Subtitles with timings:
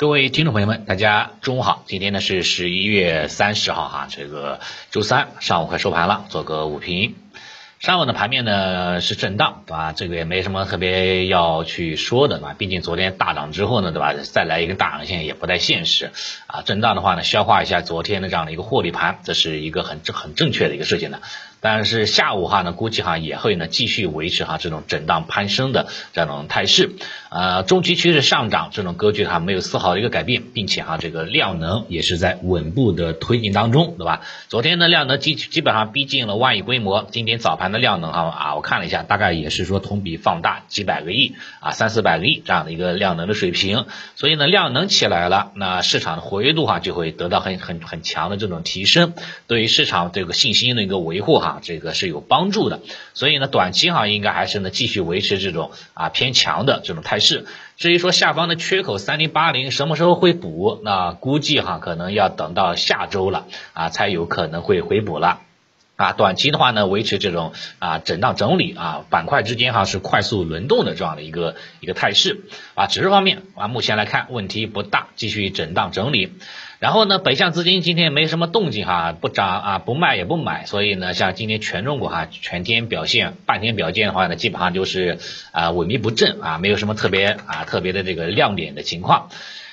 [0.00, 1.82] 各位听众朋友们，大家中午好。
[1.84, 4.58] 今天呢是十一月三十号哈，这个
[4.90, 7.16] 周三上午快收盘了，做个午评。
[7.80, 9.92] 上午的盘面呢是震荡，对吧？
[9.92, 12.54] 这个也没什么特别要去说的，对吧？
[12.56, 14.14] 毕竟昨天大涨之后呢，对吧？
[14.14, 16.12] 再来一根大阳线也不太现实
[16.46, 16.62] 啊。
[16.62, 21.20] 震荡的话呢，消化一下昨天的这样的一个获利盘，这是一个很正很正确的一个事情呢。
[21.60, 26.90] 但是下午哈呢，估计哈也会呢继续维持哈这种震荡攀升的这种态势，
[27.30, 34.22] 呃，中期趋势上涨这种格局哈没有丝毫的一个改变，并且哈这个量能也是在稳步的推进当中，对吧？
[34.48, 43.84] 昨天的量能基基本上逼近了万亿规模，今天早盘的量能哈啊，我看了一下，大概也是说同比放大几百个亿啊，三四百个亿这样的一个量能的水平，
[44.16, 49.12] 所以呢量能起来了，那市场的活跃度哈就会得到很很很强的这种提升，
[49.46, 51.49] 对于市场这个信心的一个维护哈。
[51.50, 52.80] 啊，这个是有帮助的，
[53.12, 57.46] 所以呢，短期哈应该还是呢继续维持这种啊偏强的这种态势。
[57.76, 65.40] 至于说下方的缺口三零八零什么时候会补，那估计哈可能要等到下周了啊才有可能会回补了。
[66.00, 72.40] 啊，短期的话呢，维持这种啊震荡整理啊，板块之间哈是快速轮动的这样的一个一个态势
[72.74, 72.86] 啊。
[72.86, 76.32] 指数方面啊，目前来看问题不大，继续震荡整理。
[76.78, 85.18] 然后呢，北向资金今天没什么动静哈，不涨啊，不卖也不买，所以呢，像今天权重股哈，全天表现、半天表现的话呢，基本上就是
[85.52, 89.28] 啊萎靡不振啊，没有什么特别啊特别的这个亮点的情况。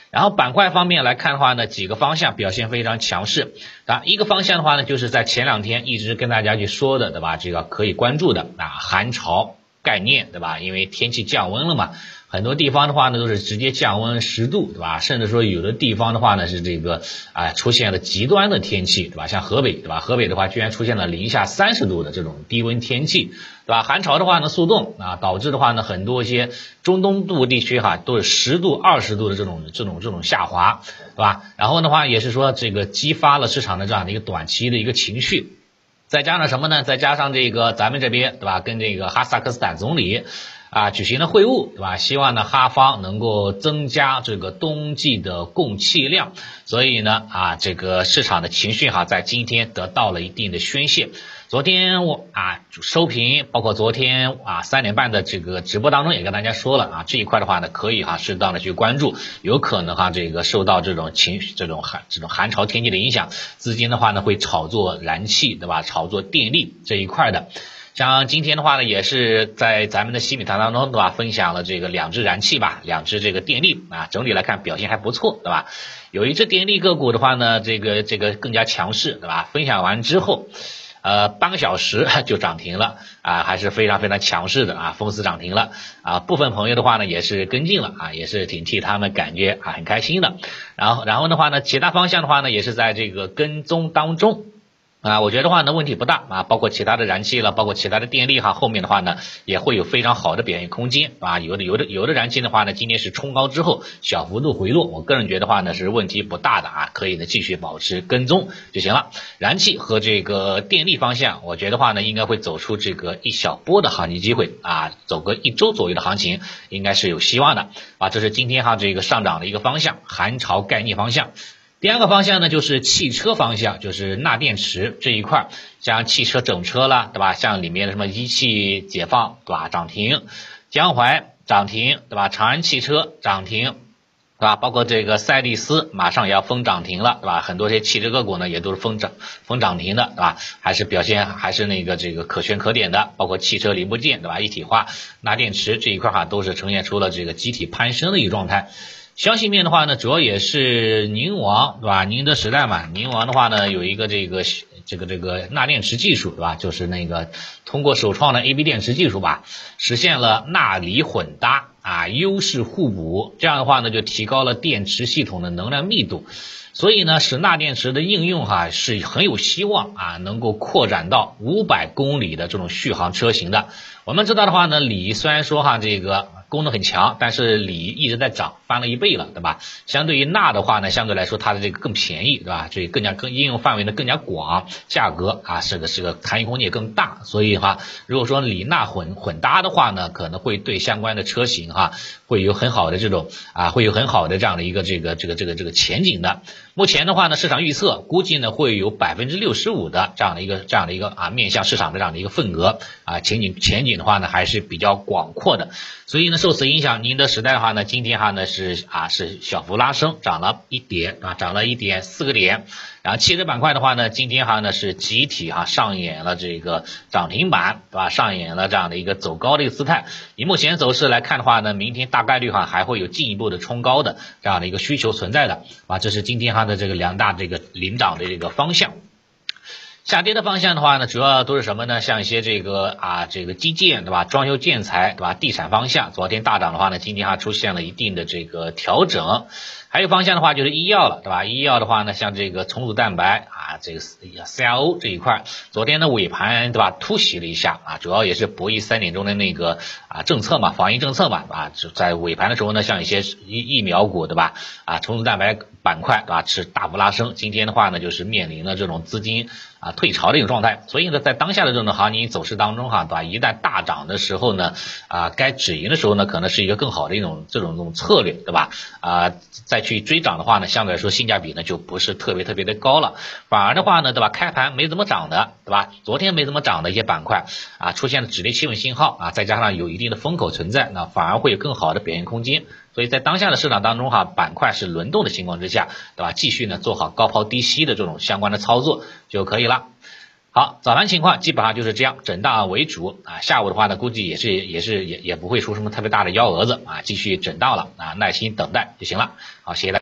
[0.09, 3.53] 然后板块方面来看的话呢，几个方向表现非常强势
[3.85, 4.01] 啊。
[4.05, 7.37] 一个方向的话呢，就是在前两天一直跟大家去说的，对吧？
[7.37, 10.59] 这个可以关注的啊，寒潮概念，对吧？
[10.59, 11.91] 因为天气降温了嘛。
[12.29, 14.99] 很多地方的话呢，都是直接降温十度，对吧？
[14.99, 19.27] 甚至说有的地方的话呢，是这个啊出现了极端的天气，对吧？
[19.27, 20.01] 像河北，对吧？
[20.01, 23.31] 河北的话居然出现了零下三十度的这种低温天气，
[23.65, 23.81] 对吧？
[23.81, 26.49] 寒潮的话呢，速冻啊，导致的话呢，很多一些
[26.83, 30.81] 中东部地区哈，都是十度、二十度的这种这种这种下滑，
[31.15, 31.43] 对吧？
[31.55, 35.53] 然后的话也是说这个激发了市场的这样的一个短期的一个情绪，
[36.07, 36.83] 再加上什么呢？
[36.83, 38.59] 再加上这个咱们这边，对吧？
[38.59, 40.23] 跟这个哈萨克斯坦总理。
[40.69, 41.97] 啊，举行了会晤，对吧？
[41.97, 46.33] 希望呢哈方能够增加这个冬季的供气量，
[46.65, 51.09] 所以呢啊，这个市场的情绪哈在今天得到了一定的宣泄。
[51.47, 65.81] 昨天我啊收评，包括昨天啊三点半的这个直播当中也跟大家说了啊，这一块的话呢可以哈适当的去关注，有可能哈这个受到这种情绪这种寒这种寒潮天气的影响，资金的话呢会炒作燃气，对吧？
[65.81, 67.47] 炒作电力这一块的。
[67.97, 71.09] 像今天的话呢，也是在咱们的西米团当中，对吧？
[71.09, 75.65] 分享了这个两只燃气吧，两只这个电力啊，整体来看表现还不错，对吧？
[76.11, 79.49] 有一只电力个股的话呢，这个这个更加强势，对吧？
[79.51, 80.47] 分享完之后，
[81.01, 85.71] 呃，半个小时就涨停了啊，还是非常非常强势的啊，封死涨停了
[86.03, 86.19] 啊。
[86.19, 90.35] 部分朋友的话呢，也是跟进了啊，也是挺替他们感觉啊很开心的。
[90.75, 94.45] 然后然后的话呢，其他方向的话呢，也是在这个跟踪当中。
[94.99, 101.39] 啊，我觉得话呢问题不大啊，包括其他的燃气了，包括其他的电力哈，后面的话呢也会有非常好的表现空间啊。
[101.39, 109.11] 有的有的有的燃气的话呢，今天是冲高之后小幅度回落，我个人觉得话呢是问题不大的啊，可以呢继续保持跟踪就行了。
[109.37, 117.69] 燃气和这个电力方向，我觉得话呢应该会走出这个一小波的行情机会啊，走个一周左右的行情应该是有希望的
[117.99, 118.09] 啊。
[118.09, 121.29] 这是今天哈这个上涨的一个方向，寒潮概念方向。
[121.79, 125.47] 第二个方向呢，就是汽车方向，就是钠电池这一块，
[125.79, 127.33] 像汽车整车啦，对吧？
[127.33, 129.69] 像里面的什么一汽解放，对吧？
[129.69, 130.23] 涨停，
[130.71, 132.29] 江淮涨停，对吧？
[132.29, 133.75] 长安汽车涨停，
[134.39, 134.55] 对吧？
[134.55, 137.41] 包括这个赛力斯马上也要封涨停了，对吧？
[137.41, 139.11] 很多些汽车个股呢也都是封涨
[139.43, 140.37] 封涨停的，对吧？
[140.61, 144.39] 还是表现还是那个这个可圈可点的，包括汽车零部件，对吧？
[144.39, 144.87] 一体化、
[145.21, 148.71] 钠电池这一块哈，都是呈现出了这个集体攀升的一个状态。
[149.17, 152.03] 消息面的话呢，主要也是宁王对吧？
[152.03, 154.43] 宁德时代嘛，宁王的话呢，有一个这个
[154.85, 156.53] 这个这个钠电池技术对吧？
[156.53, 157.31] 就是那个
[157.65, 159.41] 通过首创的 A B 电池技术吧，
[159.79, 166.27] 实现了钠锂混搭啊，优势互补，这样的话呢，就提高了电池系统的能量密度，
[166.73, 173.69] 所以呢，使钠电池的应用哈是很有希望啊，能够扩展到五百公里的这种续航车型的。
[174.05, 176.36] 我们知道的话呢，锂虽然说哈这个。
[176.49, 179.59] 功能很强，但是锂一直在涨，翻了一倍了，对吧？
[179.85, 182.69] 相对于钠的话呢，相对来说它的这个更便宜，对吧？
[182.71, 187.19] 所以更加更应用范围呢更加广，价格啊是个是个弹性空间也更大。
[187.23, 191.91] 所以哈，如果说锂钠混混搭的话呢，可能会对相关的车型哈
[192.27, 196.41] 会有很好的这种啊，会有很好的这样的一个这个这个这个这个前景的。
[196.77, 205.69] 目前的话呢，市场预测估计呢会有百分之六十五的这样的一个这样的一个啊面向市场的这样的一个份额啊前景前景的话呢还是比较广阔的。
[206.05, 212.65] 所以呢，受此影响，宁德时代的话呢，今天哈呢是啊是小幅拉升，涨了一点啊，涨了一点四个点。
[213.01, 218.09] 然后汽车板块的话呢，今天哈呢是集体哈上演了这个涨停板，对吧？
[218.09, 220.05] 上演了这样的一个走高的一个姿态。
[220.35, 225.99] 以目前走势来看的话呢，明天大概率哈还会有进一步的冲高的这样的一个需求存在的啊。
[225.99, 228.93] 这是今天哈的这个两大这个领导的这个方向。
[230.07, 231.99] 下跌的方向的话呢，主要都是什么呢？
[231.99, 234.23] 像一些这个啊，这个基建对吧？
[234.23, 235.33] 装修建材对吧？
[235.33, 239.47] 地产方向，昨天大涨的话呢，今天哈出现了一定的这个调整。
[239.89, 241.43] 还有方向的话就是医药了，对吧？
[241.43, 254.53] 医药的话呢，像这个重组蛋白啊，这个 C R O 这一块，昨天的尾盘对吧，突袭了一下啊，主要也是博弈三点钟的那个啊政策嘛，防疫政策嘛，啊，在尾盘的时候呢，像一些疫疫苗股对吧，
[254.85, 257.33] 啊，重组蛋白板块对吧，是大幅拉升。
[257.35, 259.49] 今天的话呢，就是面临了这种资金
[259.79, 263.23] 啊退潮的一个状态，所以呢，在当下的这种行情走势当中哈，对吧？
[263.23, 264.73] 一旦大涨的时候呢，
[265.07, 268.69] 啊，该止盈的时候呢，可能是一个更好的一种这种这种策略，对吧？
[269.01, 269.33] 啊，
[269.65, 273.15] 再去追涨的话呢，相对来说性价比呢就不是特别特别的高了，
[273.49, 274.29] 反而的话呢，对吧？
[274.29, 275.89] 开盘没怎么涨的，对吧？
[276.03, 277.45] 昨天没怎么涨的一些板块
[277.77, 282.65] 啊，出现了止跌企稳信号啊，再加上有一定的风口存在，那反而会有更好的表现空间。
[282.97, 286.31] 所以在当下的市场当中哈，板块是轮动的情况之下，对吧？
[286.31, 289.85] 继续呢做好高抛低吸的这种相关的操作就可以了。
[290.49, 293.39] 好，早盘情况基本上就是这样，震荡为主啊。
[293.41, 299.33] 下午的话呢，估计也是也是也也不会出什么特别大的幺蛾子啊，继续震荡了啊，耐心等待就行了。
[299.61, 299.95] 好，谢谢大。